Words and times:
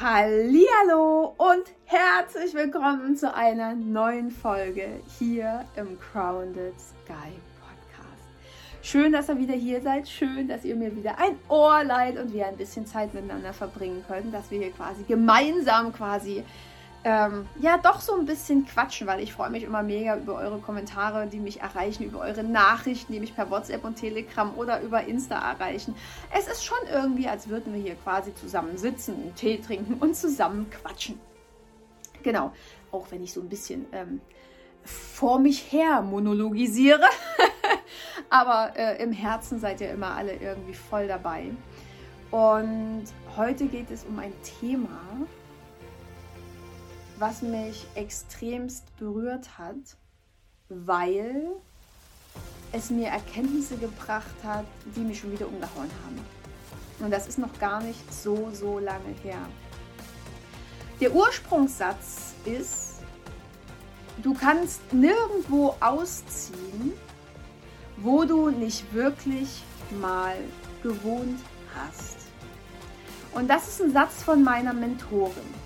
Hallo 0.00 1.34
und 1.38 1.64
herzlich 1.86 2.54
willkommen 2.54 3.16
zu 3.16 3.34
einer 3.34 3.74
neuen 3.74 4.30
Folge 4.30 5.00
hier 5.18 5.64
im 5.74 5.98
Grounded 5.98 6.74
Sky 6.78 7.32
Podcast. 7.58 8.22
Schön, 8.80 9.10
dass 9.10 9.28
ihr 9.28 9.38
wieder 9.38 9.54
hier 9.54 9.82
seid. 9.82 10.08
Schön, 10.08 10.46
dass 10.46 10.64
ihr 10.64 10.76
mir 10.76 10.94
wieder 10.94 11.18
ein 11.18 11.36
Ohr 11.48 11.82
leiht 11.82 12.16
und 12.16 12.32
wir 12.32 12.46
ein 12.46 12.56
bisschen 12.56 12.86
Zeit 12.86 13.12
miteinander 13.12 13.52
verbringen 13.52 14.04
können, 14.06 14.30
dass 14.30 14.52
wir 14.52 14.60
hier 14.60 14.70
quasi 14.70 15.02
gemeinsam 15.02 15.92
quasi 15.92 16.44
ähm, 17.04 17.48
ja 17.60 17.78
doch 17.78 18.00
so 18.00 18.14
ein 18.14 18.26
bisschen 18.26 18.66
quatschen, 18.66 19.06
weil 19.06 19.20
ich 19.20 19.32
freue 19.32 19.50
mich 19.50 19.62
immer 19.62 19.82
mega 19.82 20.16
über 20.16 20.34
eure 20.34 20.58
Kommentare, 20.58 21.26
die 21.26 21.38
mich 21.38 21.60
erreichen, 21.60 22.04
über 22.04 22.20
eure 22.20 22.42
Nachrichten, 22.42 23.12
die 23.12 23.20
mich 23.20 23.34
per 23.34 23.50
WhatsApp 23.50 23.84
und 23.84 23.96
Telegram 23.96 24.52
oder 24.56 24.80
über 24.80 25.04
Insta 25.04 25.38
erreichen. 25.38 25.94
Es 26.36 26.48
ist 26.48 26.64
schon 26.64 26.78
irgendwie, 26.92 27.28
als 27.28 27.48
würden 27.48 27.72
wir 27.72 27.80
hier 27.80 27.94
quasi 27.94 28.34
zusammen 28.34 28.76
sitzen, 28.78 29.32
Tee 29.36 29.58
trinken 29.58 29.94
und 29.94 30.16
zusammen 30.16 30.68
quatschen. 30.70 31.20
Genau, 32.22 32.52
auch 32.90 33.06
wenn 33.10 33.22
ich 33.22 33.32
so 33.32 33.40
ein 33.40 33.48
bisschen 33.48 33.86
ähm, 33.92 34.20
vor 34.82 35.38
mich 35.38 35.72
her 35.72 36.02
monologisiere. 36.02 37.06
Aber 38.30 38.72
äh, 38.76 39.02
im 39.02 39.12
Herzen 39.12 39.60
seid 39.60 39.80
ihr 39.80 39.90
immer 39.90 40.16
alle 40.16 40.34
irgendwie 40.34 40.74
voll 40.74 41.06
dabei. 41.06 41.50
Und 42.30 43.04
heute 43.36 43.66
geht 43.66 43.90
es 43.90 44.04
um 44.04 44.18
ein 44.18 44.32
Thema, 44.60 45.00
was 47.18 47.42
mich 47.42 47.86
extremst 47.94 48.84
berührt 48.96 49.58
hat, 49.58 49.96
weil 50.68 51.48
es 52.72 52.90
mir 52.90 53.08
Erkenntnisse 53.08 53.76
gebracht 53.76 54.36
hat, 54.44 54.66
die 54.94 55.00
mich 55.00 55.20
schon 55.20 55.32
wieder 55.32 55.48
umgehauen 55.48 55.90
haben. 56.04 56.24
Und 57.00 57.10
das 57.10 57.26
ist 57.26 57.38
noch 57.38 57.58
gar 57.58 57.80
nicht 57.80 58.12
so, 58.12 58.50
so 58.52 58.78
lange 58.78 59.14
her. 59.22 59.38
Der 61.00 61.14
Ursprungssatz 61.14 62.34
ist, 62.44 62.96
du 64.22 64.34
kannst 64.34 64.92
nirgendwo 64.92 65.76
ausziehen, 65.80 66.92
wo 67.96 68.24
du 68.24 68.50
nicht 68.50 68.92
wirklich 68.92 69.62
mal 70.00 70.36
gewohnt 70.82 71.40
hast. 71.74 72.16
Und 73.32 73.48
das 73.48 73.68
ist 73.68 73.80
ein 73.80 73.92
Satz 73.92 74.22
von 74.22 74.42
meiner 74.42 74.72
Mentorin. 74.72 75.57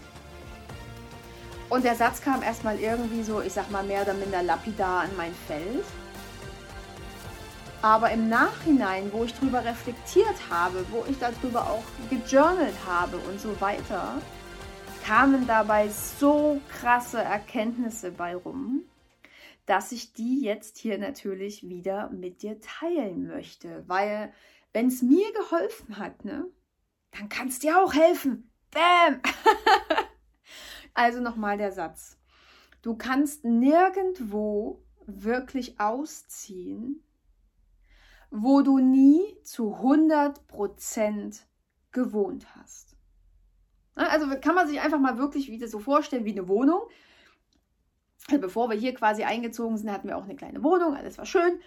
Und 1.73 1.87
der 1.87 1.95
Satz 1.95 2.21
kam 2.21 2.43
erstmal 2.43 2.79
irgendwie 2.79 3.23
so, 3.23 3.41
ich 3.41 3.55
sag 3.55 3.71
mal, 3.71 3.83
mehr 3.83 4.03
oder 4.03 4.13
minder 4.13 4.43
lapidar 4.43 5.05
an 5.05 5.17
mein 5.17 5.33
Feld. 5.33 5.87
Aber 7.81 8.11
im 8.11 8.29
Nachhinein, 8.29 9.11
wo 9.11 9.25
ich 9.25 9.33
drüber 9.33 9.65
reflektiert 9.65 10.51
habe, 10.51 10.85
wo 10.91 11.07
ich 11.09 11.19
darüber 11.19 11.71
auch 11.71 11.83
gejournalt 12.11 12.75
habe 12.87 13.17
und 13.17 13.41
so 13.41 13.59
weiter, 13.59 14.21
kamen 15.03 15.47
dabei 15.47 15.89
so 15.89 16.61
krasse 16.69 17.23
Erkenntnisse 17.23 18.11
bei 18.11 18.37
rum, 18.37 18.83
dass 19.65 19.93
ich 19.93 20.13
die 20.13 20.43
jetzt 20.43 20.77
hier 20.77 20.99
natürlich 20.99 21.67
wieder 21.67 22.11
mit 22.11 22.43
dir 22.43 22.61
teilen 22.61 23.29
möchte. 23.29 23.83
Weil, 23.87 24.31
wenn 24.75 24.89
es 24.89 25.01
mir 25.01 25.33
geholfen 25.33 25.97
hat, 25.97 26.23
ne, 26.27 26.45
dann 27.13 27.31
kann 27.31 27.49
es 27.49 27.61
dir 27.61 27.83
auch 27.83 27.95
helfen. 27.95 28.51
Bam! 28.71 29.23
Also 30.95 31.21
nochmal 31.21 31.59
der 31.59 31.73
Satz. 31.73 32.19
Du 32.83 32.97
kannst 32.97 33.45
nirgendwo 33.45 34.83
wirklich 35.07 35.81
ausziehen, 35.81 37.03
wo 38.31 38.63
du 38.63 38.79
nie 38.79 39.21
zu 39.45 39.75
100% 39.77 41.43
gewohnt 41.93 42.47
hast. 42.57 42.97
Also 43.95 44.27
kann 44.41 44.55
man 44.55 44.67
sich 44.67 44.81
einfach 44.81 44.99
mal 44.99 45.19
wirklich 45.19 45.49
wieder 45.49 45.69
so 45.69 45.79
vorstellen 45.79 46.25
wie 46.25 46.33
eine 46.33 46.49
Wohnung. 46.49 46.81
Also 48.29 48.41
bevor 48.41 48.71
wir 48.71 48.77
hier 48.77 48.95
quasi 48.95 49.25
eingezogen 49.25 49.77
sind, 49.77 49.91
hatten 49.91 50.09
wir 50.09 50.17
auch 50.17 50.25
eine 50.25 50.37
kleine 50.37 50.63
Wohnung, 50.63 50.95
alles 50.95 51.19
war 51.19 51.27
schön. 51.27 51.61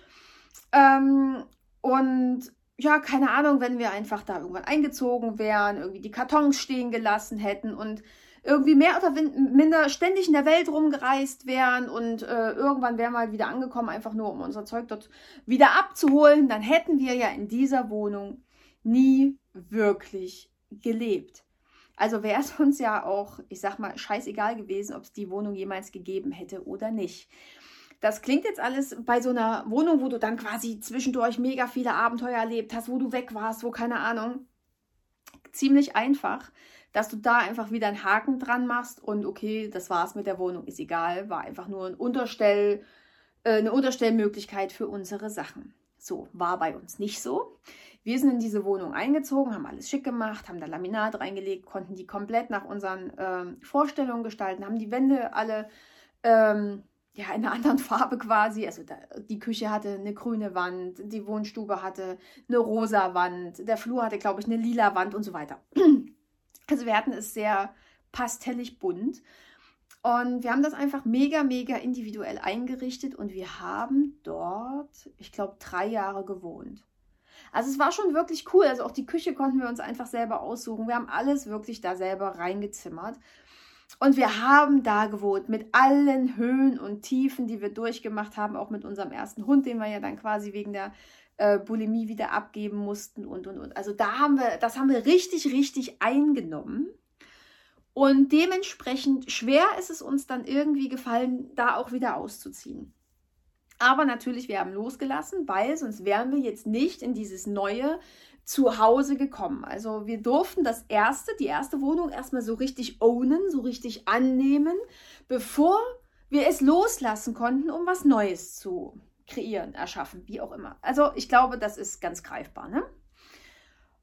Ähm, 0.72 1.44
und 1.81 2.52
ja, 2.78 3.00
keine 3.00 3.31
Ahnung, 3.31 3.62
wenn 3.62 3.80
wir 3.80 3.91
einfach 3.91 4.24
da 4.24 4.40
irgendwann 4.40 4.66
eingezogen 4.66 5.40
wären, 5.40 5.78
irgendwie 5.78 6.02
die 6.02 6.12
Kartons 6.12 6.59
stehen 6.59 6.91
gelassen 6.91 7.38
hätten 7.38 7.74
und 7.74 8.03
irgendwie 8.44 8.75
mehr 8.75 8.97
oder 8.97 9.09
minder 9.09 9.90
ständig 9.90 10.28
in 10.28 10.34
der 10.34 10.46
Welt 10.46 10.69
rumgereist 10.69 11.47
wären 11.47 11.90
und 11.90 12.22
äh, 12.22 12.52
irgendwann 12.52 12.97
wären 12.97 13.14
wir 13.14 13.19
halt 13.19 13.31
wieder 13.31 13.47
angekommen, 13.47 13.90
einfach 13.90 14.14
nur 14.14 14.31
um 14.31 14.41
unser 14.41 14.66
Zeug 14.66 14.88
dort 14.88 15.09
wieder 15.47 15.78
abzuholen, 15.80 16.47
dann 16.47 16.62
hätten 16.62 17.00
wir 17.00 17.16
ja 17.16 17.30
in 17.30 17.47
dieser 17.47 17.90
Wohnung 17.90 18.44
nie 18.84 19.40
wirklich 19.53 20.52
gelebt. 20.69 21.44
Also 21.96 22.24
wäre 22.24 22.41
es 22.41 22.59
uns 22.59 22.78
ja 22.80 23.03
auch, 23.03 23.40
ich 23.50 23.62
sag 23.62 23.80
mal, 23.80 23.97
scheißegal 23.97 24.58
gewesen, 24.58 24.96
ob 24.96 25.03
es 25.03 25.14
die 25.14 25.30
Wohnung 25.30 25.56
jemals 25.56 25.91
gegeben 25.91 26.31
hätte 26.31 26.68
oder 26.68 26.91
nicht. 26.91 27.30
Das 28.01 28.22
klingt 28.22 28.44
jetzt 28.44 28.59
alles 28.59 28.95
bei 29.06 29.22
so 29.22 29.29
einer 29.29 29.66
Wohnung, 29.67 30.01
wo 30.01 30.09
du 30.09 30.19
dann 30.19 30.38
quasi 30.38 30.79
zwischendurch 30.79 31.39
mega 31.39 31.67
viele 31.67 31.94
Abenteuer 31.94 32.38
erlebt 32.38 32.73
hast, 32.73 32.89
wo 32.89 32.97
du 32.97 33.11
weg 33.11 33.33
warst, 33.33 33.63
wo 33.63 33.72
keine 33.72 34.00
Ahnung, 34.00 34.47
ziemlich 35.51 35.95
einfach 35.95 36.51
dass 36.95 37.09
du 37.09 37.17
da 37.17 37.39
einfach 37.39 37.72
wieder 37.72 37.88
einen 37.88 38.05
Haken 38.05 38.39
dran 38.39 38.67
machst 38.67 39.03
und 39.03 39.25
okay, 39.25 39.69
das 39.69 39.89
war's 39.89 40.16
mit 40.16 40.28
der 40.28 40.39
Wohnung, 40.39 40.63
ist 40.63 40.79
egal, 40.79 41.29
war 41.29 41.41
einfach 41.41 41.67
nur 41.67 41.88
ein 41.88 41.94
Unterstell, 41.94 42.85
äh, 43.44 43.57
eine 43.57 43.73
Unterstellmöglichkeit 43.73 44.72
für 44.72 44.88
unsere 44.88 45.29
Sachen. 45.29 45.73
So, 45.97 46.29
war 46.31 46.57
bei 46.57 46.73
uns 46.73 46.97
nicht 46.97 47.22
so. 47.22 47.59
Wir 48.03 48.17
sind 48.17 48.31
in 48.31 48.39
diese 48.39 48.63
Wohnung 48.63 48.94
eingezogen, 48.94 49.53
haben 49.53 49.66
alles 49.66 49.89
schick 49.89 50.05
gemacht, 50.05 50.47
haben 50.47 50.61
da 50.61 50.67
Laminat 50.67 51.19
reingelegt, 51.19 51.66
konnten 51.66 51.95
die 51.95 52.07
komplett 52.07 52.50
nach 52.50 52.63
unseren 52.63 53.11
ähm, 53.17 53.57
Vorstellungen 53.61 54.23
gestalten, 54.23 54.63
haben 54.63 54.79
die 54.79 54.89
Wände 54.89 55.34
alle 55.34 55.67
ähm, 56.23 56.84
ja, 57.16 57.34
in 57.34 57.46
einer 57.46 57.52
anderen 57.53 57.80
Farbe 57.80 58.18
quasi. 58.18 58.66
Also 58.66 58.84
da, 58.84 58.96
die 59.18 59.40
Küche 59.40 59.72
hatte 59.72 59.96
eine 59.96 60.14
grüne 60.14 60.53
Wand, 60.53 61.02
die 61.03 61.26
Wohnstube 61.26 61.81
hatte 61.81 62.18
eine 62.48 62.58
rosa 62.58 63.14
Wand, 63.14 63.68
der 63.68 63.78
Flur 63.78 64.03
hatte, 64.03 64.20
glaube 64.20 64.42
ich, 64.42 64.46
eine 64.46 64.58
lila 64.58 64.94
Wand 64.96 65.16
und 65.16 65.24
so 65.24 65.34
weiter. 65.34 65.59
Also 66.68 66.88
wir 66.88 66.98
hatten 66.98 67.12
es 67.12 67.36
sehr 67.36 67.76
pastellig 68.12 68.80
bunt. 68.80 69.22
Und 70.02 70.44
wir 70.44 70.52
haben 70.52 70.64
das 70.64 70.74
einfach 70.74 71.06
mega, 71.06 71.44
mega 71.44 71.78
individuell 71.78 72.40
eingerichtet 72.40 73.14
und 73.14 73.34
wir 73.34 73.59
haben 73.59 74.20
dort, 74.24 75.12
ich 75.18 75.32
glaube, 75.32 75.58
drei 75.59 75.86
Jahre 75.86 76.26
gewohnt. 76.26 76.84
Also 77.52 77.70
es 77.70 77.80
war 77.80 77.92
schon 77.92 78.14
wirklich 78.14 78.52
cool. 78.53 78.66
Also 78.66 78.84
auch 78.84 78.92
die 78.92 79.06
Küche 79.06 79.34
konnten 79.34 79.59
wir 79.59 79.68
uns 79.68 79.80
einfach 79.80 80.08
selber 80.08 80.42
aussuchen. 80.42 80.88
Wir 80.88 80.96
haben 80.96 81.09
alles 81.09 81.47
wirklich 81.47 81.82
da 81.82 81.96
selber 81.96 82.38
reingezimmert. 82.38 83.20
Und 84.00 84.18
wir 84.18 84.41
haben 84.41 84.84
da 84.84 85.06
gewohnt 85.06 85.47
mit 85.47 85.68
allen 85.72 86.38
Höhen 86.38 86.79
und 86.79 87.03
Tiefen, 87.03 87.47
die 87.47 87.62
wir 87.62 87.69
durchgemacht 87.69 88.35
haben, 88.35 88.56
auch 88.56 88.69
mit 88.69 88.84
unserem 88.84 89.12
ersten 89.12 89.46
Hund, 89.46 89.66
den 89.66 89.78
wir 89.78 89.88
ja 89.88 90.00
dann 90.00 90.18
quasi 90.18 90.53
wegen 90.53 90.73
der 90.73 90.94
äh, 91.38 91.59
Bulimie 91.59 92.07
wieder 92.07 92.31
abgeben 92.31 92.78
mussten 92.78 93.25
und 93.25 93.47
und 93.47 93.59
und. 93.59 93.78
Also 93.78 93.94
da 93.94 94.19
haben 94.19 94.38
wir, 94.38 94.57
das 94.57 94.78
haben 94.78 94.90
wir 94.90 95.06
richtig, 95.06 95.47
richtig 95.47 96.01
eingenommen. 96.01 96.88
Und 97.94 98.34
dementsprechend 98.34 99.31
schwer 99.31 99.66
ist 99.79 99.90
es 99.90 100.02
uns 100.02 100.28
dann 100.28 100.44
irgendwie 100.44 100.90
gefallen, 100.90 101.52
da 101.56 101.78
auch 101.78 101.94
wieder 101.94 102.17
auszuziehen. 102.17 102.94
Aber 103.79 104.06
natürlich, 104.06 104.47
wir 104.47 104.59
haben 104.59 104.73
losgelassen, 104.73 105.47
weil 105.47 105.78
sonst 105.78 106.06
wären 106.06 106.31
wir 106.31 106.40
jetzt 106.40 106.66
nicht 106.66 107.02
in 107.02 107.13
dieses 107.13 107.46
neue 107.47 108.00
Zuhause 108.45 109.17
gekommen. 109.17 109.66
Also 109.66 110.06
wir 110.06 110.22
durften 110.22 110.63
das 110.63 110.85
erste, 110.88 111.31
die 111.39 111.47
erste 111.47 111.81
Wohnung 111.81 112.09
erstmal 112.09 112.44
so 112.44 112.53
richtig 112.53 113.01
ownen, 113.01 113.50
so 113.50 113.61
richtig 113.61 114.07
annehmen, 114.07 114.78
bevor 115.28 115.79
wir 116.29 116.47
es 116.47 116.61
loslassen 116.61 117.34
konnten, 117.34 117.72
um 117.72 117.85
was 117.87 118.05
Neues 118.05 118.55
zu 118.55 119.02
kreieren, 119.28 119.73
erschaffen, 119.73 120.28
wie 120.28 120.41
auch 120.41 120.52
immer. 120.52 120.78
Also 120.81 121.11
ich 121.16 121.28
glaube, 121.28 121.58
das 121.58 121.78
ist 121.78 121.99
ganz 122.02 122.22
greifbar. 122.22 122.70
Ne? 122.70 122.84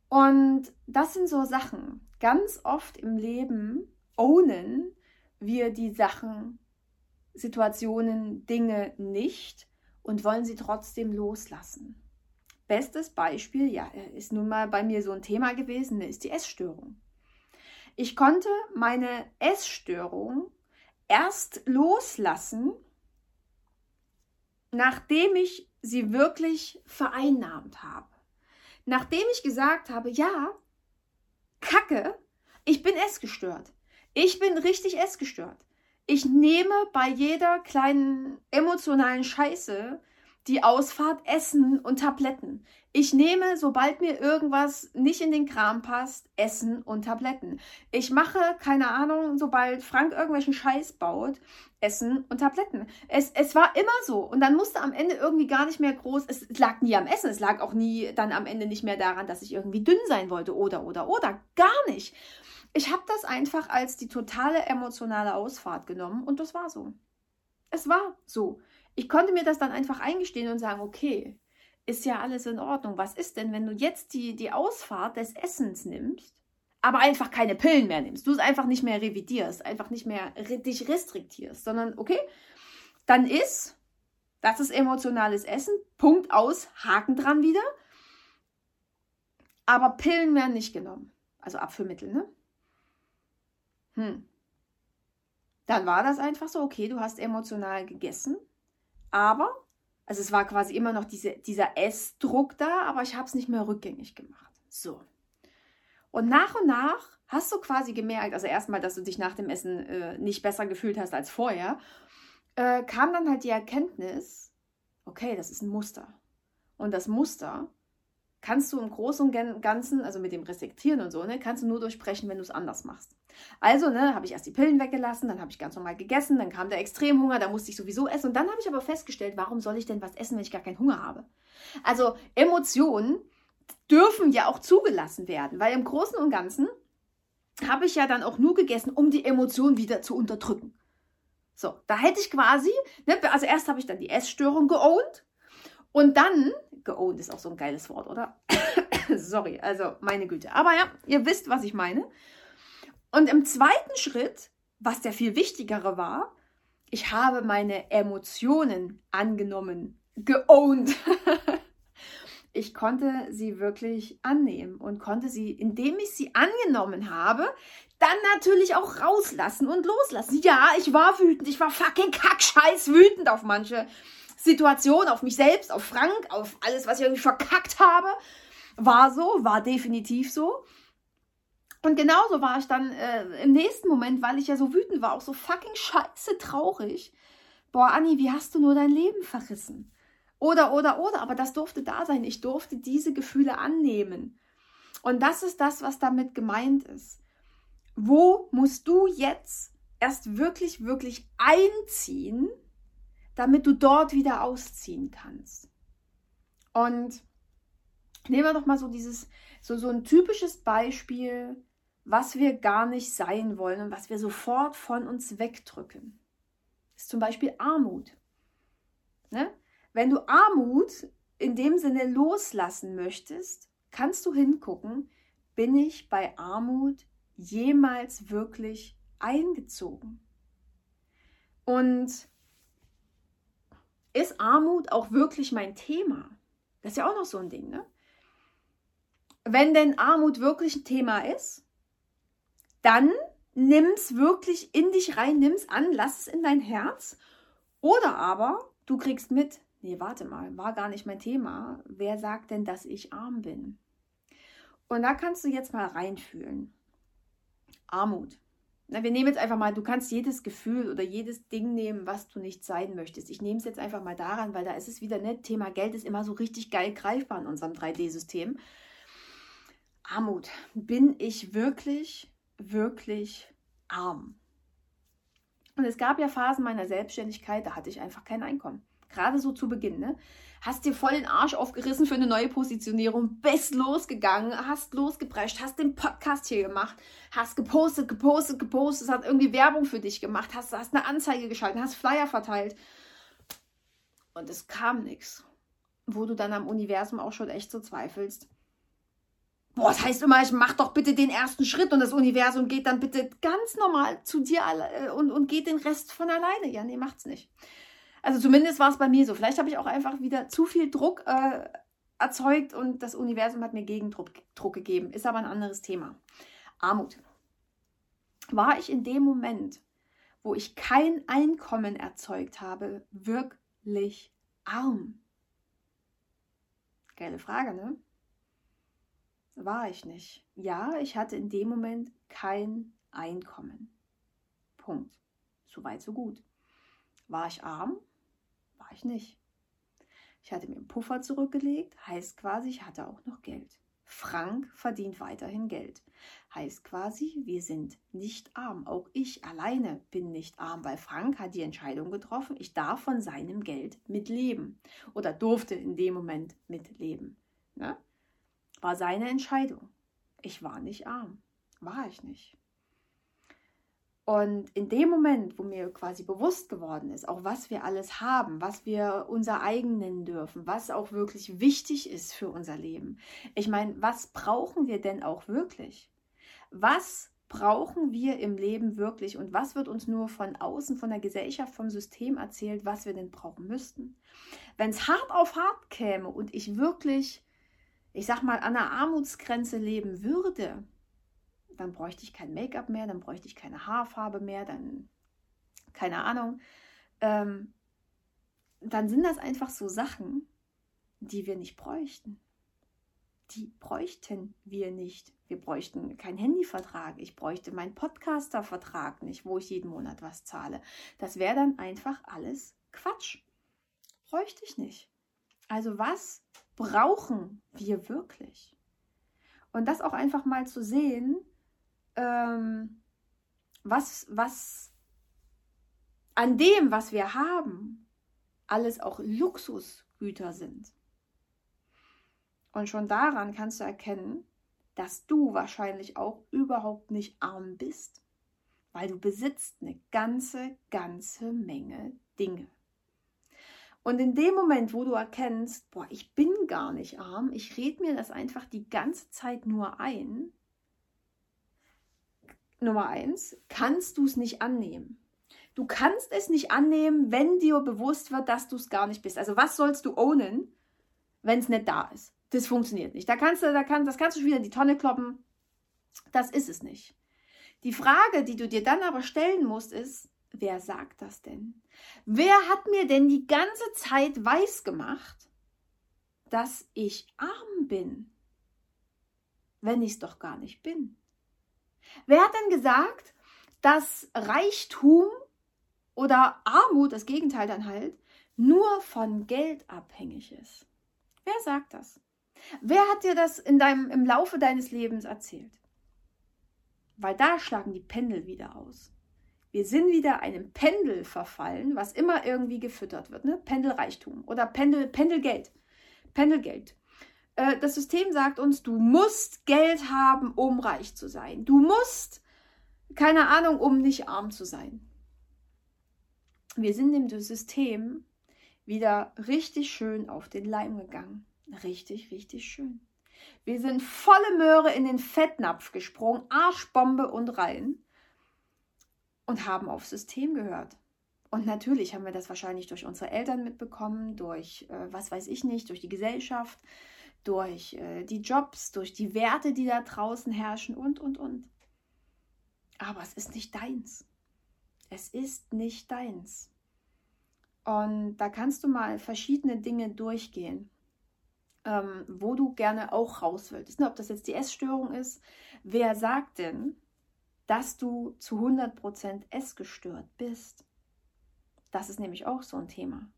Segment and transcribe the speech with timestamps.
[0.08, 2.06] Und das sind so Sachen.
[2.19, 4.93] Ganz oft im Leben ownen
[5.38, 6.58] wir die Sachen,
[7.34, 9.69] Situationen, Dinge nicht
[10.02, 12.01] und wollen sie trotzdem loslassen.
[12.69, 16.31] Bestes Beispiel, ja, ist nun mal bei mir so ein Thema gewesen, ne, ist die
[16.31, 17.00] Essstörung.
[17.97, 20.50] Ich konnte meine Essstörung
[21.09, 22.73] erst loslassen,
[24.70, 28.09] nachdem ich sie wirklich vereinnahmt habe.
[28.87, 30.50] Nachdem ich gesagt habe, ja,
[31.61, 32.19] Kacke,
[32.65, 33.73] ich bin essgestört.
[34.15, 35.65] Ich bin richtig essgestört.
[36.06, 40.00] Ich nehme bei jeder kleinen emotionalen Scheiße
[40.49, 42.65] die Ausfahrt Essen und Tabletten.
[42.93, 47.61] Ich nehme, sobald mir irgendwas nicht in den Kram passt, Essen und Tabletten.
[47.91, 51.41] Ich mache, keine Ahnung, sobald Frank irgendwelchen Scheiß baut,
[51.81, 52.87] Essen und Tabletten.
[53.09, 54.21] Es, es war immer so.
[54.21, 57.31] Und dann musste am Ende irgendwie gar nicht mehr groß, es lag nie am Essen,
[57.31, 60.29] es lag auch nie dann am Ende nicht mehr daran, dass ich irgendwie dünn sein
[60.29, 61.41] wollte oder, oder, oder.
[61.55, 62.15] Gar nicht.
[62.75, 66.93] Ich habe das einfach als die totale emotionale Ausfahrt genommen und das war so.
[67.71, 68.61] Es war so.
[68.94, 71.39] Ich konnte mir das dann einfach eingestehen und sagen, okay,
[71.87, 72.97] ist ja alles in Ordnung.
[72.99, 76.35] Was ist denn, wenn du jetzt die, die Ausfahrt des Essens nimmst,
[76.81, 80.31] aber einfach keine Pillen mehr nimmst, du es einfach nicht mehr revidierst, einfach nicht mehr
[80.31, 82.19] dich restriktierst, sondern okay,
[83.06, 83.77] dann ist,
[84.41, 87.62] das ist emotionales Essen, Punkt aus, Haken dran wieder.
[89.65, 91.12] Aber Pillen werden nicht genommen.
[91.41, 92.29] Also Abführmittel, ne?
[93.94, 94.27] Hm.
[95.67, 98.37] Dann war das einfach so, okay, du hast emotional gegessen,
[99.12, 99.55] aber,
[100.06, 103.49] also es war quasi immer noch diese, dieser Essdruck da, aber ich habe es nicht
[103.49, 104.53] mehr rückgängig gemacht.
[104.69, 105.00] So.
[106.11, 109.49] Und nach und nach hast du quasi gemerkt, also erstmal, dass du dich nach dem
[109.49, 111.79] Essen äh, nicht besser gefühlt hast als vorher,
[112.56, 114.53] äh, kam dann halt die Erkenntnis,
[115.05, 116.12] okay, das ist ein Muster.
[116.76, 117.69] Und das Muster
[118.41, 121.67] kannst du im Großen und Ganzen, also mit dem Resektieren und so, ne, kannst du
[121.67, 123.17] nur durchbrechen, wenn du es anders machst.
[123.61, 126.50] Also, ne, habe ich erst die Pillen weggelassen, dann habe ich ganz normal gegessen, dann
[126.50, 129.61] kam der Extremhunger, da musste ich sowieso essen und dann habe ich aber festgestellt, warum
[129.61, 131.25] soll ich denn was essen, wenn ich gar keinen Hunger habe?
[131.82, 133.20] Also, Emotionen
[133.90, 136.69] dürfen ja auch zugelassen werden, weil im Großen und Ganzen
[137.69, 140.75] habe ich ja dann auch nur gegessen, um die Emotionen wieder zu unterdrücken.
[141.55, 142.73] So, da hätte ich quasi,
[143.06, 145.25] ne, also erst habe ich dann die Essstörung geowned
[145.93, 146.52] und dann,
[146.84, 148.40] geowned ist auch so ein geiles Wort, oder?
[149.17, 150.52] Sorry, also meine Güte.
[150.52, 152.08] Aber ja, ihr wisst, was ich meine.
[153.12, 154.50] Und im zweiten Schritt,
[154.81, 156.35] was der viel wichtigere war,
[156.91, 160.94] ich habe meine Emotionen angenommen, geowned.
[162.53, 167.49] ich konnte sie wirklich annehmen und konnte sie, indem ich sie angenommen habe,
[167.99, 170.41] dann natürlich auch rauslassen und loslassen.
[170.43, 173.87] Ja, ich war wütend, ich war fucking kackscheiß wütend auf manche
[174.37, 178.08] Situationen, auf mich selbst, auf Frank, auf alles, was ich irgendwie verkackt habe.
[178.76, 180.65] War so, war definitiv so.
[181.84, 185.14] Und genauso war ich dann äh, im nächsten Moment, weil ich ja so wütend war,
[185.14, 187.12] auch so fucking scheiße traurig.
[187.73, 189.90] Boah, Anni, wie hast du nur dein Leben verrissen?
[190.38, 192.23] Oder, oder, oder, aber das durfte da sein.
[192.25, 194.38] Ich durfte diese Gefühle annehmen.
[195.02, 197.20] Und das ist das, was damit gemeint ist.
[197.96, 202.49] Wo musst du jetzt erst wirklich, wirklich einziehen,
[203.34, 205.69] damit du dort wieder ausziehen kannst?
[206.73, 207.23] Und
[208.29, 209.29] nehmen wir doch mal so dieses,
[209.61, 211.56] so, so ein typisches Beispiel,
[212.04, 216.19] was wir gar nicht sein wollen und was wir sofort von uns wegdrücken.
[216.94, 218.12] Das ist zum Beispiel Armut.
[219.31, 219.52] Ne?
[219.93, 221.08] Wenn du Armut
[221.38, 225.10] in dem Sinne loslassen möchtest, kannst du hingucken,
[225.54, 227.06] bin ich bei Armut
[227.37, 230.20] jemals wirklich eingezogen?
[231.64, 232.28] Und
[234.12, 236.28] ist Armut auch wirklich mein Thema?
[236.82, 237.87] Das ist ja auch noch so ein Ding, ne?
[239.44, 241.64] Wenn denn Armut wirklich ein Thema ist,
[242.82, 243.11] dann
[243.55, 247.17] nimm's wirklich in dich rein, nimm's an, lass es in dein Herz.
[247.81, 251.82] Oder aber du kriegst mit, nee, warte mal, war gar nicht mein Thema.
[251.86, 253.79] Wer sagt denn, dass ich arm bin?
[254.89, 256.72] Und da kannst du jetzt mal reinfühlen.
[257.86, 258.39] Armut.
[258.89, 262.29] Na, wir nehmen jetzt einfach mal, du kannst jedes Gefühl oder jedes Ding nehmen, was
[262.29, 263.31] du nicht sein möchtest.
[263.31, 265.44] Ich nehme es jetzt einfach mal daran, weil da ist es wieder nicht.
[265.44, 268.58] Thema Geld ist immer so richtig geil greifbar in unserem 3D-System.
[270.03, 270.51] Armut.
[270.74, 273.53] Bin ich wirklich, wirklich
[273.89, 274.39] arm?
[275.77, 278.85] Und es gab ja Phasen meiner Selbstständigkeit, da hatte ich einfach kein Einkommen.
[279.09, 280.17] Gerade so zu Beginn, ne?
[280.61, 285.79] Hast dir voll den Arsch aufgerissen für eine neue Positionierung, bist losgegangen, hast losgeprescht, hast
[285.79, 286.97] den Podcast hier gemacht,
[287.32, 291.82] hast gepostet, gepostet, gepostet, hast irgendwie Werbung für dich gemacht, hast, hast eine Anzeige geschaltet,
[291.82, 292.77] hast Flyer verteilt.
[294.35, 295.44] Und es kam nichts.
[296.06, 298.49] Wo du dann am Universum auch schon echt so zweifelst.
[299.74, 302.86] Boah, das heißt immer, ich mach doch bitte den ersten Schritt und das Universum geht
[302.86, 304.60] dann bitte ganz normal zu dir
[304.93, 306.69] äh, und, und geht den Rest von alleine.
[306.69, 307.50] Ja, nee, macht's nicht.
[308.20, 309.34] Also zumindest war es bei mir so.
[309.34, 311.64] Vielleicht habe ich auch einfach wieder zu viel Druck äh,
[312.19, 315.12] erzeugt und das Universum hat mir Gegendruck Druck gegeben.
[315.12, 316.14] Ist aber ein anderes Thema.
[316.79, 317.17] Armut.
[318.50, 319.81] War ich in dem Moment,
[320.43, 324.32] wo ich kein Einkommen erzeugt habe, wirklich
[324.64, 325.20] arm?
[327.17, 327.96] Geile Frage, ne?
[329.64, 330.46] War ich nicht.
[330.54, 333.90] Ja, ich hatte in dem Moment kein Einkommen.
[334.76, 335.19] Punkt.
[335.66, 336.42] So weit, so gut.
[337.28, 337.98] War ich arm?
[338.94, 339.38] ich nicht.
[340.42, 343.78] Ich hatte mir einen Puffer zurückgelegt, heißt quasi, ich hatte auch noch Geld.
[344.04, 346.02] Frank verdient weiterhin Geld.
[346.54, 348.86] Heißt quasi, wir sind nicht arm.
[348.86, 353.22] Auch ich alleine bin nicht arm, weil Frank hat die Entscheidung getroffen, ich darf von
[353.22, 354.78] seinem Geld mitleben.
[355.14, 357.36] Oder durfte in dem Moment mitleben.
[357.74, 357.96] Ne?
[358.82, 359.89] War seine Entscheidung.
[360.43, 361.41] Ich war nicht arm.
[361.81, 362.58] War ich nicht.
[364.24, 368.60] Und in dem Moment, wo mir quasi bewusst geworden ist, auch was wir alles haben,
[368.60, 373.19] was wir unser eigen nennen dürfen, was auch wirklich wichtig ist für unser Leben.
[373.56, 376.12] Ich meine, was brauchen wir denn auch wirklich?
[376.70, 381.20] Was brauchen wir im Leben wirklich und was wird uns nur von außen, von der
[381.20, 384.17] Gesellschaft, vom System erzählt, was wir denn brauchen müssten?
[384.77, 387.44] Wenn es hart auf hart käme und ich wirklich,
[388.12, 390.82] ich sag mal, an der Armutsgrenze leben würde,
[391.76, 395.08] dann bräuchte ich kein Make-up mehr, dann bräuchte ich keine Haarfarbe mehr, dann
[395.92, 396.60] keine Ahnung.
[397.20, 397.72] Ähm,
[398.81, 400.46] dann sind das einfach so Sachen,
[401.20, 402.40] die wir nicht bräuchten.
[403.52, 405.32] Die bräuchten wir nicht.
[405.46, 407.19] Wir bräuchten keinen Handyvertrag.
[407.19, 410.81] Ich bräuchte meinen Podcaster-Vertrag nicht, wo ich jeden Monat was zahle.
[411.19, 413.38] Das wäre dann einfach alles Quatsch.
[414.31, 415.10] Bräuchte ich nicht.
[415.69, 416.42] Also was
[416.76, 418.76] brauchen wir wirklich?
[419.72, 421.36] Und das auch einfach mal zu sehen,
[422.17, 423.02] ähm,
[423.84, 424.93] was, was
[426.34, 428.06] an dem, was wir haben,
[428.67, 430.93] alles auch Luxusgüter sind.
[432.72, 434.44] Und schon daran kannst du erkennen,
[434.94, 438.22] dass du wahrscheinlich auch überhaupt nicht arm bist,
[438.93, 442.67] weil du besitzt eine ganze, ganze Menge Dinge.
[444.05, 448.03] Und in dem Moment, wo du erkennst, boah, ich bin gar nicht arm, ich rede
[448.03, 450.53] mir das einfach die ganze Zeit nur ein,
[452.81, 455.19] Nummer eins, kannst du es nicht annehmen.
[455.75, 459.39] Du kannst es nicht annehmen, wenn dir bewusst wird, dass du es gar nicht bist.
[459.39, 460.71] Also was sollst du ownen,
[461.43, 462.35] wenn es nicht da ist?
[462.51, 463.29] Das funktioniert nicht.
[463.29, 465.43] Da kannst du, da kann, das kannst du wieder in die Tonne kloppen.
[466.32, 467.15] Das ist es nicht.
[467.85, 471.82] Die Frage, die du dir dann aber stellen musst, ist, wer sagt das denn?
[472.25, 475.49] Wer hat mir denn die ganze Zeit weiß gemacht,
[476.51, 478.31] dass ich arm bin,
[479.81, 481.17] wenn ich es doch gar nicht bin?
[482.27, 483.35] Wer hat denn gesagt,
[483.81, 485.27] dass Reichtum
[486.15, 488.19] oder Armut, das Gegenteil dann halt,
[488.56, 490.87] nur von Geld abhängig ist?
[491.44, 492.21] Wer sagt das?
[492.81, 495.73] Wer hat dir das in deinem, im Laufe deines Lebens erzählt?
[497.17, 499.11] Weil da schlagen die Pendel wieder aus.
[499.72, 503.46] Wir sind wieder einem Pendel verfallen, was immer irgendwie gefüttert wird.
[503.46, 503.58] Ne?
[503.64, 505.72] Pendelreichtum oder Pendel, Pendelgeld.
[506.34, 506.94] Pendelgeld.
[507.56, 511.64] Äh, das System sagt uns, du musst Geld haben, um reich zu sein.
[511.64, 512.42] Du musst,
[513.14, 515.09] keine Ahnung, um nicht arm zu sein.
[516.76, 518.24] Wir sind dem System
[518.85, 521.46] wieder richtig schön auf den Leim gegangen.
[521.83, 523.00] Richtig, richtig schön.
[523.64, 528.02] Wir sind volle Möhre in den Fettnapf gesprungen, Arschbombe und rein
[529.46, 530.96] und haben aufs System gehört.
[531.51, 535.64] Und natürlich haben wir das wahrscheinlich durch unsere Eltern mitbekommen, durch äh, was weiß ich
[535.64, 536.81] nicht, durch die Gesellschaft,
[537.44, 541.68] durch äh, die Jobs, durch die Werte, die da draußen herrschen und, und, und.
[542.99, 544.25] Aber es ist nicht deins.
[545.11, 546.70] Es ist nicht deins.
[547.85, 550.88] Und da kannst du mal verschiedene Dinge durchgehen,
[551.85, 554.01] ähm, wo du gerne auch raus willst.
[554.01, 555.42] Ob das jetzt die Essstörung ist.
[555.83, 556.96] Wer sagt denn,
[557.66, 560.85] dass du zu 100% essgestört bist?
[561.90, 563.31] Das ist nämlich auch so ein Thema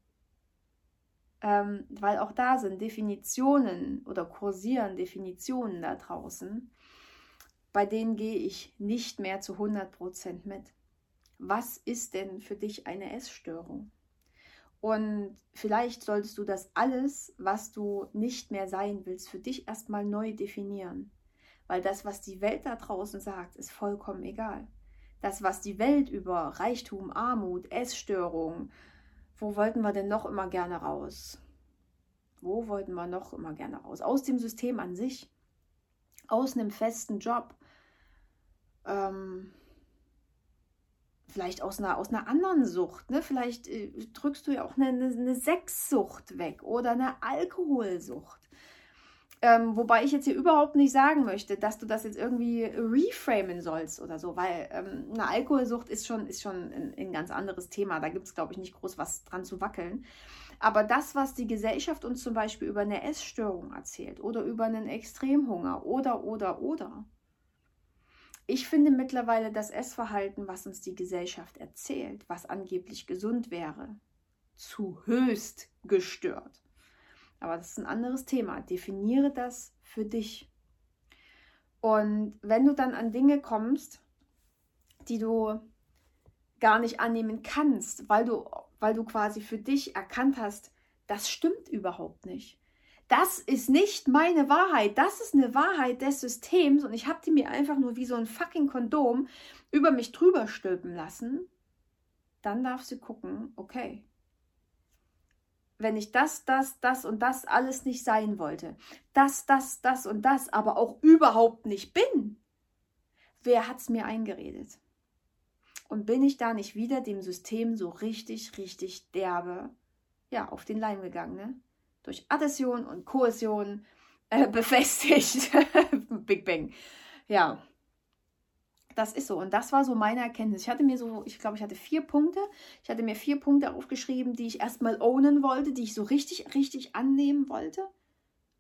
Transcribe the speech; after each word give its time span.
ähm, 1.44 1.84
weil 1.90 2.18
auch 2.18 2.32
da 2.32 2.56
sind 2.56 2.80
Definitionen 2.80 4.02
oder 4.06 4.24
kursieren 4.24 4.96
Definitionen 4.96 5.82
da 5.82 5.94
draußen, 5.94 6.70
bei 7.70 7.84
denen 7.84 8.16
gehe 8.16 8.36
ich 8.36 8.74
nicht 8.78 9.20
mehr 9.20 9.42
zu 9.42 9.56
100% 9.56 10.40
mit. 10.44 10.72
Was 11.36 11.76
ist 11.76 12.14
denn 12.14 12.40
für 12.40 12.56
dich 12.56 12.86
eine 12.86 13.12
Essstörung? 13.12 13.90
Und 14.80 15.36
vielleicht 15.52 16.02
solltest 16.02 16.38
du 16.38 16.44
das 16.44 16.70
alles, 16.72 17.34
was 17.36 17.72
du 17.72 18.06
nicht 18.14 18.50
mehr 18.50 18.66
sein 18.66 19.04
willst, 19.04 19.28
für 19.28 19.38
dich 19.38 19.68
erstmal 19.68 20.06
neu 20.06 20.32
definieren. 20.32 21.10
Weil 21.66 21.82
das, 21.82 22.04
was 22.04 22.20
die 22.20 22.40
Welt 22.40 22.66
da 22.66 22.76
draußen 22.76 23.20
sagt, 23.20 23.56
ist 23.56 23.70
vollkommen 23.70 24.22
egal. 24.22 24.66
Das, 25.20 25.42
was 25.42 25.60
die 25.60 25.78
Welt 25.78 26.10
über 26.10 26.48
Reichtum, 26.60 27.10
Armut, 27.10 27.72
Essstörung, 27.72 28.70
wo 29.36 29.56
wollten 29.56 29.80
wir 29.80 29.92
denn 29.92 30.08
noch 30.08 30.26
immer 30.26 30.48
gerne 30.48 30.76
raus? 30.76 31.40
Wo 32.40 32.68
wollten 32.68 32.92
wir 32.92 33.06
noch 33.06 33.32
immer 33.32 33.54
gerne 33.54 33.78
raus? 33.78 34.02
Aus 34.02 34.22
dem 34.22 34.38
System 34.38 34.78
an 34.78 34.94
sich, 34.94 35.32
aus 36.28 36.56
einem 36.56 36.70
festen 36.70 37.18
Job, 37.18 37.54
ähm, 38.84 39.54
vielleicht 41.26 41.62
aus 41.62 41.78
einer, 41.78 41.98
aus 41.98 42.10
einer 42.10 42.28
anderen 42.28 42.64
Sucht. 42.64 43.10
Ne? 43.10 43.22
Vielleicht 43.22 43.66
äh, 43.66 43.90
drückst 44.12 44.46
du 44.46 44.52
ja 44.52 44.64
auch 44.64 44.76
eine, 44.76 44.88
eine 44.88 45.34
Sexsucht 45.34 46.38
weg 46.38 46.62
oder 46.62 46.92
eine 46.92 47.22
Alkoholsucht. 47.22 48.43
Ähm, 49.46 49.76
wobei 49.76 50.04
ich 50.04 50.12
jetzt 50.12 50.24
hier 50.24 50.36
überhaupt 50.36 50.74
nicht 50.74 50.90
sagen 50.90 51.26
möchte, 51.26 51.58
dass 51.58 51.76
du 51.76 51.84
das 51.84 52.04
jetzt 52.04 52.16
irgendwie 52.16 52.64
reframen 52.64 53.60
sollst 53.60 54.00
oder 54.00 54.18
so, 54.18 54.36
weil 54.36 54.70
ähm, 54.70 55.10
eine 55.12 55.28
Alkoholsucht 55.28 55.90
ist 55.90 56.06
schon, 56.06 56.26
ist 56.26 56.40
schon 56.40 56.72
ein, 56.72 56.94
ein 56.96 57.12
ganz 57.12 57.30
anderes 57.30 57.68
Thema. 57.68 58.00
Da 58.00 58.08
gibt 58.08 58.24
es, 58.24 58.34
glaube 58.34 58.54
ich, 58.54 58.58
nicht 58.58 58.72
groß 58.72 58.96
was 58.96 59.22
dran 59.26 59.44
zu 59.44 59.60
wackeln. 59.60 60.06
Aber 60.60 60.82
das, 60.82 61.14
was 61.14 61.34
die 61.34 61.46
Gesellschaft 61.46 62.06
uns 62.06 62.22
zum 62.22 62.32
Beispiel 62.32 62.68
über 62.68 62.80
eine 62.80 63.02
Essstörung 63.02 63.74
erzählt 63.74 64.18
oder 64.18 64.42
über 64.44 64.64
einen 64.64 64.88
Extremhunger 64.88 65.84
oder, 65.84 66.24
oder, 66.24 66.62
oder. 66.62 67.04
Ich 68.46 68.66
finde 68.66 68.92
mittlerweile 68.92 69.52
das 69.52 69.68
Essverhalten, 69.68 70.48
was 70.48 70.66
uns 70.66 70.80
die 70.80 70.94
Gesellschaft 70.94 71.58
erzählt, 71.58 72.24
was 72.30 72.46
angeblich 72.46 73.06
gesund 73.06 73.50
wäre, 73.50 73.94
zu 74.56 75.02
höchst 75.04 75.68
gestört. 75.82 76.63
Aber 77.44 77.58
das 77.58 77.72
ist 77.72 77.78
ein 77.78 77.84
anderes 77.84 78.24
Thema. 78.24 78.62
Definiere 78.62 79.30
das 79.30 79.74
für 79.82 80.06
dich. 80.06 80.50
Und 81.82 82.38
wenn 82.40 82.64
du 82.64 82.72
dann 82.72 82.94
an 82.94 83.12
Dinge 83.12 83.42
kommst, 83.42 84.00
die 85.08 85.18
du 85.18 85.60
gar 86.58 86.78
nicht 86.78 87.00
annehmen 87.00 87.42
kannst, 87.42 88.08
weil 88.08 88.24
du, 88.24 88.48
weil 88.80 88.94
du 88.94 89.04
quasi 89.04 89.42
für 89.42 89.58
dich 89.58 89.94
erkannt 89.94 90.38
hast, 90.38 90.72
das 91.06 91.28
stimmt 91.28 91.68
überhaupt 91.68 92.24
nicht. 92.24 92.58
Das 93.08 93.40
ist 93.40 93.68
nicht 93.68 94.08
meine 94.08 94.48
Wahrheit. 94.48 94.96
Das 94.96 95.20
ist 95.20 95.34
eine 95.34 95.54
Wahrheit 95.54 96.00
des 96.00 96.22
Systems 96.22 96.82
und 96.82 96.94
ich 96.94 97.06
habe 97.06 97.20
die 97.26 97.30
mir 97.30 97.50
einfach 97.50 97.76
nur 97.76 97.94
wie 97.96 98.06
so 98.06 98.14
ein 98.14 98.24
fucking 98.24 98.68
Kondom 98.68 99.28
über 99.70 99.90
mich 99.90 100.12
drüber 100.12 100.48
stülpen 100.48 100.94
lassen. 100.94 101.46
Dann 102.40 102.64
darfst 102.64 102.90
du 102.90 102.96
gucken, 102.96 103.52
okay, 103.56 104.02
wenn 105.84 105.96
ich 105.96 106.10
das, 106.10 106.44
das, 106.44 106.80
das 106.80 107.04
und 107.04 107.20
das 107.20 107.44
alles 107.44 107.84
nicht 107.84 108.02
sein 108.02 108.38
wollte, 108.38 108.74
das, 109.12 109.46
das, 109.46 109.82
das 109.82 110.06
und 110.06 110.22
das 110.22 110.52
aber 110.52 110.76
auch 110.76 111.00
überhaupt 111.02 111.66
nicht 111.66 111.94
bin, 111.94 112.36
wer 113.42 113.68
hat 113.68 113.78
es 113.78 113.90
mir 113.90 114.06
eingeredet? 114.06 114.78
Und 115.88 116.06
bin 116.06 116.22
ich 116.22 116.38
da 116.38 116.54
nicht 116.54 116.74
wieder 116.74 117.02
dem 117.02 117.20
System 117.20 117.76
so 117.76 117.90
richtig, 117.90 118.56
richtig 118.56 119.10
derbe, 119.12 119.70
ja, 120.30 120.48
auf 120.48 120.64
den 120.64 120.78
Leim 120.78 121.02
gegangen, 121.02 121.36
ne? 121.36 121.54
Durch 122.02 122.24
Adhäsion 122.28 122.86
und 122.86 123.04
Kohäsion 123.04 123.84
äh, 124.30 124.48
befestigt. 124.48 125.52
Big 126.26 126.44
Bang. 126.44 126.72
Ja, 127.28 127.62
das 128.94 129.12
ist 129.12 129.26
so. 129.26 129.38
Und 129.38 129.52
das 129.52 129.72
war 129.72 129.84
so 129.84 129.94
meine 129.94 130.20
Erkenntnis. 130.20 130.62
Ich 130.62 130.68
hatte 130.68 130.84
mir 130.84 130.98
so, 130.98 131.22
ich 131.24 131.38
glaube, 131.38 131.56
ich 131.56 131.62
hatte 131.62 131.74
vier 131.74 132.02
Punkte. 132.02 132.40
Ich 132.82 132.90
hatte 132.90 133.02
mir 133.02 133.16
vier 133.16 133.40
Punkte 133.40 133.74
aufgeschrieben, 133.74 134.34
die 134.34 134.46
ich 134.46 134.60
erstmal 134.60 135.00
ownen 135.00 135.42
wollte, 135.42 135.72
die 135.72 135.82
ich 135.82 135.94
so 135.94 136.02
richtig, 136.02 136.54
richtig 136.54 136.94
annehmen 136.94 137.48
wollte. 137.48 137.82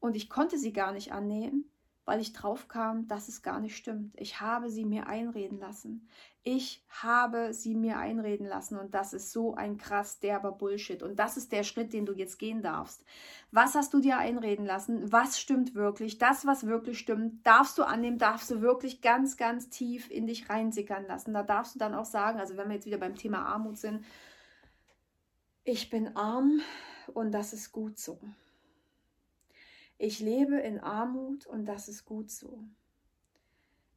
Und 0.00 0.16
ich 0.16 0.28
konnte 0.28 0.58
sie 0.58 0.72
gar 0.72 0.92
nicht 0.92 1.12
annehmen, 1.12 1.64
weil 2.04 2.20
ich 2.20 2.32
drauf 2.32 2.68
kam, 2.68 3.08
dass 3.08 3.28
es 3.28 3.42
gar 3.42 3.60
nicht 3.60 3.76
stimmt. 3.76 4.14
Ich 4.16 4.40
habe 4.40 4.68
sie 4.68 4.84
mir 4.84 5.06
einreden 5.06 5.58
lassen. 5.58 6.08
Ich 6.42 6.84
habe 6.90 7.54
sie 7.54 7.74
mir 7.74 7.96
einreden 7.96 8.46
lassen 8.46 8.78
und 8.78 8.92
das 8.94 9.14
ist 9.14 9.32
so 9.32 9.54
ein 9.54 9.78
krass 9.78 10.20
derber 10.20 10.52
Bullshit. 10.52 11.02
Und 11.02 11.18
das 11.18 11.38
ist 11.38 11.52
der 11.52 11.62
Schritt, 11.62 11.94
den 11.94 12.04
du 12.04 12.12
jetzt 12.12 12.38
gehen 12.38 12.60
darfst. 12.60 13.02
Was 13.50 13.74
hast 13.74 13.94
du 13.94 14.00
dir 14.00 14.18
einreden 14.18 14.66
lassen? 14.66 15.10
Was 15.10 15.40
stimmt 15.40 15.74
wirklich? 15.74 16.18
Das, 16.18 16.44
was 16.44 16.66
wirklich 16.66 16.98
stimmt, 16.98 17.46
darfst 17.46 17.78
du 17.78 17.84
annehmen, 17.84 18.18
darfst 18.18 18.50
du 18.50 18.60
wirklich 18.60 19.00
ganz, 19.00 19.38
ganz 19.38 19.70
tief 19.70 20.10
in 20.10 20.26
dich 20.26 20.50
reinsickern 20.50 21.06
lassen. 21.06 21.32
Da 21.32 21.42
darfst 21.42 21.76
du 21.76 21.78
dann 21.78 21.94
auch 21.94 22.04
sagen, 22.04 22.38
also 22.38 22.58
wenn 22.58 22.68
wir 22.68 22.74
jetzt 22.74 22.86
wieder 22.86 22.98
beim 22.98 23.16
Thema 23.16 23.46
Armut 23.46 23.78
sind, 23.78 24.04
ich 25.64 25.88
bin 25.88 26.14
arm 26.14 26.60
und 27.14 27.32
das 27.32 27.54
ist 27.54 27.72
gut 27.72 27.98
so. 27.98 28.18
Ich 29.98 30.20
lebe 30.20 30.56
in 30.56 30.80
Armut 30.80 31.46
und 31.46 31.66
das 31.66 31.88
ist 31.88 32.04
gut 32.04 32.30
so. 32.30 32.64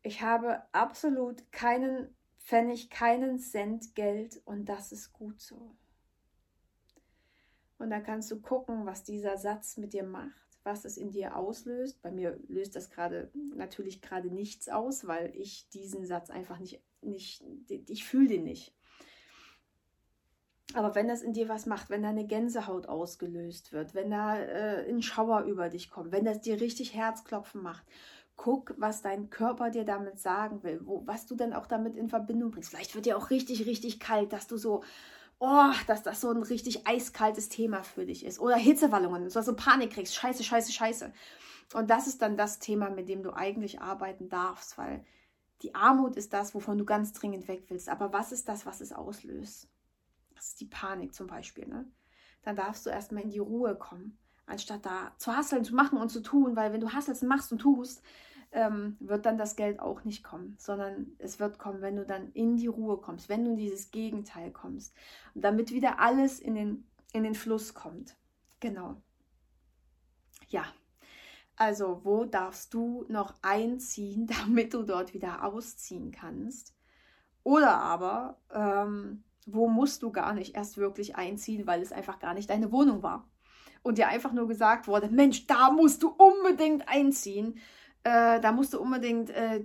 Ich 0.03 0.21
habe 0.21 0.61
absolut 0.71 1.51
keinen 1.51 2.15
Pfennig, 2.39 2.89
keinen 2.89 3.39
Cent 3.39 3.93
Geld 3.95 4.41
und 4.45 4.65
das 4.65 4.91
ist 4.91 5.11
gut 5.11 5.41
so. 5.41 5.75
Und 7.77 7.89
dann 7.89 8.03
kannst 8.03 8.31
du 8.31 8.39
gucken, 8.39 8.85
was 8.85 9.03
dieser 9.03 9.37
Satz 9.37 9.77
mit 9.77 9.93
dir 9.93 10.03
macht, 10.03 10.59
was 10.63 10.85
es 10.85 10.97
in 10.97 11.11
dir 11.11 11.35
auslöst. 11.35 12.01
Bei 12.01 12.11
mir 12.11 12.39
löst 12.47 12.75
das 12.75 12.89
gerade 12.89 13.29
natürlich 13.55 14.01
gerade 14.01 14.31
nichts 14.31 14.69
aus, 14.69 15.07
weil 15.07 15.35
ich 15.35 15.67
diesen 15.69 16.05
Satz 16.05 16.29
einfach 16.29 16.59
nicht, 16.59 16.81
nicht 17.01 17.43
ich 17.67 18.05
fühle 18.05 18.29
den 18.29 18.43
nicht. 18.43 18.76
Aber 20.73 20.95
wenn 20.95 21.07
das 21.07 21.21
in 21.21 21.33
dir 21.33 21.47
was 21.47 21.65
macht, 21.65 21.89
wenn 21.89 22.03
da 22.03 22.09
eine 22.09 22.27
Gänsehaut 22.27 22.87
ausgelöst 22.87 23.71
wird, 23.71 23.95
wenn 23.95 24.11
da 24.11 24.37
äh, 24.37 24.89
ein 24.89 25.01
Schauer 25.01 25.43
über 25.43 25.69
dich 25.69 25.89
kommt, 25.89 26.11
wenn 26.11 26.25
das 26.25 26.41
dir 26.41 26.59
richtig 26.59 26.93
Herzklopfen 26.93 27.63
macht, 27.63 27.83
guck, 28.35 28.73
was 28.77 29.01
dein 29.01 29.29
Körper 29.29 29.69
dir 29.69 29.85
damit 29.85 30.19
sagen 30.19 30.63
will, 30.63 30.81
wo, 30.83 31.01
was 31.05 31.25
du 31.25 31.35
dann 31.35 31.53
auch 31.53 31.67
damit 31.67 31.95
in 31.95 32.09
Verbindung 32.09 32.51
bringst. 32.51 32.69
Vielleicht 32.69 32.95
wird 32.95 33.05
dir 33.05 33.17
auch 33.17 33.29
richtig, 33.29 33.65
richtig 33.65 33.99
kalt, 33.99 34.33
dass 34.33 34.47
du 34.47 34.57
so, 34.57 34.83
oh, 35.39 35.71
dass 35.87 36.03
das 36.03 36.21
so 36.21 36.29
ein 36.29 36.43
richtig 36.43 36.85
eiskaltes 36.85 37.49
Thema 37.49 37.83
für 37.83 38.05
dich 38.05 38.25
ist. 38.25 38.39
Oder 38.39 38.55
Hitzewallungen, 38.55 39.23
dass 39.23 39.33
du 39.33 39.43
so 39.43 39.55
Panik 39.55 39.91
kriegst. 39.91 40.15
Scheiße, 40.15 40.43
scheiße, 40.43 40.71
scheiße. 40.71 41.13
Und 41.73 41.89
das 41.89 42.07
ist 42.07 42.21
dann 42.21 42.37
das 42.37 42.59
Thema, 42.59 42.89
mit 42.89 43.09
dem 43.09 43.23
du 43.23 43.33
eigentlich 43.33 43.81
arbeiten 43.81 44.29
darfst, 44.29 44.77
weil 44.77 45.03
die 45.63 45.75
Armut 45.75 46.15
ist 46.15 46.33
das, 46.33 46.53
wovon 46.53 46.77
du 46.77 46.85
ganz 46.85 47.13
dringend 47.13 47.47
weg 47.47 47.63
willst. 47.69 47.89
Aber 47.89 48.13
was 48.13 48.31
ist 48.31 48.47
das, 48.47 48.65
was 48.65 48.81
es 48.81 48.93
auslöst? 48.93 49.67
Das 50.37 50.49
ist 50.49 50.61
die 50.61 50.65
Panik 50.65 51.13
zum 51.15 51.27
Beispiel. 51.27 51.67
Ne? 51.67 51.85
Dann 52.43 52.55
darfst 52.55 52.85
du 52.85 52.91
erstmal 52.91 53.23
in 53.23 53.31
die 53.31 53.39
Ruhe 53.39 53.75
kommen, 53.75 54.17
anstatt 54.45 54.85
da 54.85 55.11
zu 55.17 55.35
hasseln, 55.35 55.65
zu 55.65 55.73
machen 55.75 55.97
und 55.97 56.09
zu 56.09 56.21
tun, 56.21 56.55
weil 56.55 56.71
wenn 56.71 56.79
du 56.79 56.93
hasselst, 56.93 57.23
machst 57.23 57.51
und 57.51 57.59
tust, 57.59 58.03
ähm, 58.51 58.95
wird 58.99 59.25
dann 59.25 59.37
das 59.37 59.55
Geld 59.55 59.79
auch 59.79 60.03
nicht 60.03 60.23
kommen, 60.23 60.55
sondern 60.59 61.07
es 61.17 61.39
wird 61.39 61.59
kommen, 61.59 61.81
wenn 61.81 61.95
du 61.95 62.05
dann 62.05 62.31
in 62.31 62.55
die 62.55 62.67
Ruhe 62.67 62.97
kommst, 62.97 63.29
wenn 63.29 63.43
du 63.43 63.51
in 63.51 63.57
dieses 63.57 63.91
Gegenteil 63.91 64.51
kommst 64.51 64.95
damit 65.33 65.71
wieder 65.71 65.99
alles 65.99 66.39
in 66.39 66.55
den, 66.55 66.87
in 67.11 67.23
den 67.23 67.35
Fluss 67.35 67.73
kommt. 67.73 68.15
Genau. 68.59 69.01
Ja, 70.47 70.65
also 71.57 72.01
wo 72.03 72.23
darfst 72.23 72.73
du 72.73 73.05
noch 73.09 73.33
einziehen, 73.41 74.27
damit 74.45 74.73
du 74.73 74.83
dort 74.83 75.13
wieder 75.13 75.43
ausziehen 75.43 76.11
kannst? 76.11 76.75
Oder 77.43 77.79
aber, 77.79 78.39
ähm, 78.51 79.23
wo 79.47 79.67
musst 79.67 80.03
du 80.03 80.11
gar 80.11 80.33
nicht 80.33 80.55
erst 80.55 80.77
wirklich 80.77 81.15
einziehen, 81.15 81.65
weil 81.65 81.81
es 81.81 81.91
einfach 81.91 82.19
gar 82.19 82.33
nicht 82.33 82.49
deine 82.49 82.71
Wohnung 82.71 83.01
war. 83.01 83.27
Und 83.81 83.97
dir 83.97 84.09
einfach 84.09 84.33
nur 84.33 84.47
gesagt 84.47 84.87
wurde, 84.87 85.07
Mensch, 85.09 85.47
da 85.47 85.71
musst 85.71 86.03
du 86.03 86.09
unbedingt 86.09 86.87
einziehen. 86.89 87.57
Äh, 88.03 88.41
da 88.41 88.51
musst 88.51 88.73
du 88.73 88.81
unbedingt 88.81 89.29
äh, 89.29 89.63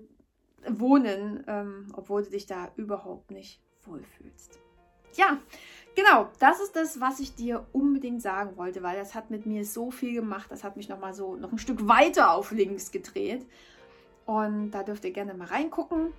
wohnen, 0.68 1.42
ähm, 1.48 1.88
obwohl 1.94 2.22
du 2.22 2.30
dich 2.30 2.46
da 2.46 2.70
überhaupt 2.76 3.32
nicht 3.32 3.60
wohlfühlst. 3.84 4.60
Ja, 5.14 5.38
genau, 5.96 6.28
das 6.38 6.60
ist 6.60 6.76
das, 6.76 7.00
was 7.00 7.18
ich 7.18 7.34
dir 7.34 7.66
unbedingt 7.72 8.22
sagen 8.22 8.56
wollte, 8.56 8.82
weil 8.82 8.96
das 8.96 9.14
hat 9.14 9.30
mit 9.30 9.44
mir 9.44 9.66
so 9.66 9.90
viel 9.90 10.14
gemacht. 10.14 10.50
Das 10.50 10.62
hat 10.62 10.76
mich 10.76 10.88
nochmal 10.88 11.12
so 11.12 11.34
noch 11.34 11.50
ein 11.50 11.58
Stück 11.58 11.88
weiter 11.88 12.32
auf 12.32 12.52
links 12.52 12.92
gedreht. 12.92 13.44
Und 14.24 14.70
da 14.70 14.84
dürft 14.84 15.04
ihr 15.04 15.10
gerne 15.10 15.34
mal 15.34 15.48
reingucken 15.48 16.12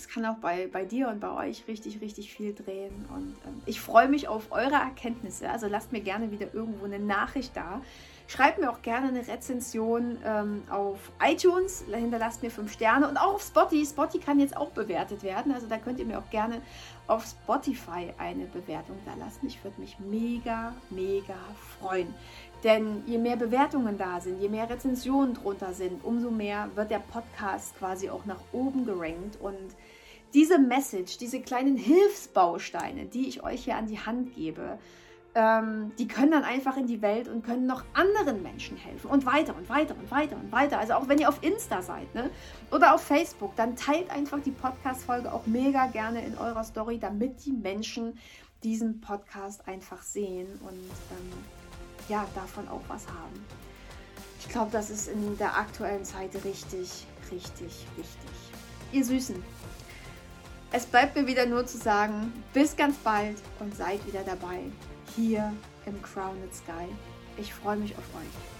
es 0.00 0.08
kann 0.08 0.24
auch 0.26 0.36
bei, 0.36 0.68
bei 0.72 0.84
dir 0.84 1.08
und 1.08 1.20
bei 1.20 1.48
euch 1.48 1.64
richtig, 1.68 2.00
richtig 2.00 2.32
viel 2.32 2.54
drehen. 2.54 3.06
Und 3.14 3.36
ähm, 3.46 3.62
ich 3.66 3.80
freue 3.80 4.08
mich 4.08 4.28
auf 4.28 4.50
eure 4.50 4.74
Erkenntnisse. 4.74 5.50
Also 5.50 5.66
lasst 5.66 5.92
mir 5.92 6.00
gerne 6.00 6.30
wieder 6.30 6.52
irgendwo 6.54 6.84
eine 6.84 6.98
Nachricht 6.98 7.56
da. 7.56 7.80
Schreibt 8.26 8.60
mir 8.60 8.70
auch 8.70 8.80
gerne 8.82 9.08
eine 9.08 9.26
Rezension 9.26 10.18
ähm, 10.24 10.62
auf 10.70 11.10
iTunes, 11.20 11.84
hinterlasst 11.92 12.44
mir 12.44 12.50
fünf 12.50 12.72
Sterne 12.72 13.08
und 13.08 13.16
auch 13.16 13.34
auf 13.34 13.42
Spotify. 13.42 13.84
Spotify 13.84 14.18
kann 14.24 14.38
jetzt 14.38 14.56
auch 14.56 14.70
bewertet 14.70 15.24
werden. 15.24 15.52
Also 15.52 15.66
da 15.66 15.78
könnt 15.78 15.98
ihr 15.98 16.06
mir 16.06 16.18
auch 16.18 16.30
gerne 16.30 16.62
auf 17.08 17.26
Spotify 17.26 18.14
eine 18.18 18.44
Bewertung 18.44 18.96
da 19.04 19.14
lassen. 19.22 19.48
Ich 19.48 19.62
würde 19.64 19.80
mich 19.80 19.98
mega, 19.98 20.72
mega 20.90 21.34
freuen. 21.80 22.14
Denn 22.62 23.02
je 23.06 23.18
mehr 23.18 23.36
Bewertungen 23.36 23.98
da 23.98 24.20
sind, 24.20 24.40
je 24.40 24.48
mehr 24.48 24.68
Rezensionen 24.70 25.34
drunter 25.34 25.72
sind, 25.72 26.04
umso 26.04 26.30
mehr 26.30 26.68
wird 26.74 26.90
der 26.90 27.00
Podcast 27.00 27.76
quasi 27.78 28.10
auch 28.10 28.26
nach 28.26 28.40
oben 28.52 28.84
gerankt. 28.84 29.40
Und 29.40 29.74
diese 30.34 30.58
Message, 30.58 31.18
diese 31.18 31.40
kleinen 31.40 31.76
Hilfsbausteine, 31.76 33.06
die 33.06 33.28
ich 33.28 33.42
euch 33.42 33.64
hier 33.64 33.76
an 33.76 33.86
die 33.86 33.98
Hand 33.98 34.34
gebe, 34.34 34.78
ähm, 35.34 35.92
die 35.96 36.08
können 36.08 36.32
dann 36.32 36.44
einfach 36.44 36.76
in 36.76 36.86
die 36.86 37.02
Welt 37.02 37.28
und 37.28 37.44
können 37.44 37.66
noch 37.66 37.84
anderen 37.94 38.42
Menschen 38.42 38.76
helfen. 38.76 39.08
Und 39.08 39.26
weiter 39.26 39.54
und 39.54 39.68
weiter 39.68 39.94
und 39.96 40.10
weiter 40.10 40.36
und 40.36 40.50
weiter. 40.50 40.78
Also 40.78 40.94
auch 40.94 41.08
wenn 41.08 41.18
ihr 41.18 41.28
auf 41.28 41.42
Insta 41.42 41.82
seid 41.82 42.12
ne? 42.14 42.30
oder 42.70 42.94
auf 42.94 43.02
Facebook, 43.02 43.54
dann 43.56 43.76
teilt 43.76 44.10
einfach 44.10 44.40
die 44.40 44.50
Podcast-Folge 44.50 45.32
auch 45.32 45.46
mega 45.46 45.86
gerne 45.86 46.24
in 46.24 46.36
eurer 46.36 46.64
Story, 46.64 46.98
damit 46.98 47.44
die 47.44 47.52
Menschen 47.52 48.18
diesen 48.64 49.00
Podcast 49.00 49.66
einfach 49.68 50.02
sehen 50.02 50.48
und 50.62 50.72
ähm, 50.72 51.32
ja, 52.08 52.26
davon 52.34 52.68
auch 52.68 52.82
was 52.88 53.06
haben. 53.06 53.44
Ich 54.40 54.48
glaube, 54.48 54.70
das 54.72 54.90
ist 54.90 55.08
in 55.08 55.38
der 55.38 55.56
aktuellen 55.56 56.04
Zeit 56.04 56.34
richtig, 56.44 57.06
richtig 57.30 57.86
wichtig. 57.96 58.30
Ihr 58.92 59.04
Süßen, 59.04 59.36
es 60.72 60.86
bleibt 60.86 61.16
mir 61.16 61.26
wieder 61.26 61.46
nur 61.46 61.66
zu 61.66 61.78
sagen, 61.78 62.32
bis 62.52 62.76
ganz 62.76 62.96
bald 62.98 63.36
und 63.58 63.74
seid 63.76 64.06
wieder 64.06 64.22
dabei 64.22 64.60
hier 65.16 65.52
im 65.86 66.00
Crowned 66.02 66.54
Sky. 66.54 66.86
Ich 67.36 67.52
freue 67.52 67.76
mich 67.76 67.92
auf 67.96 68.04
euch. 68.14 68.59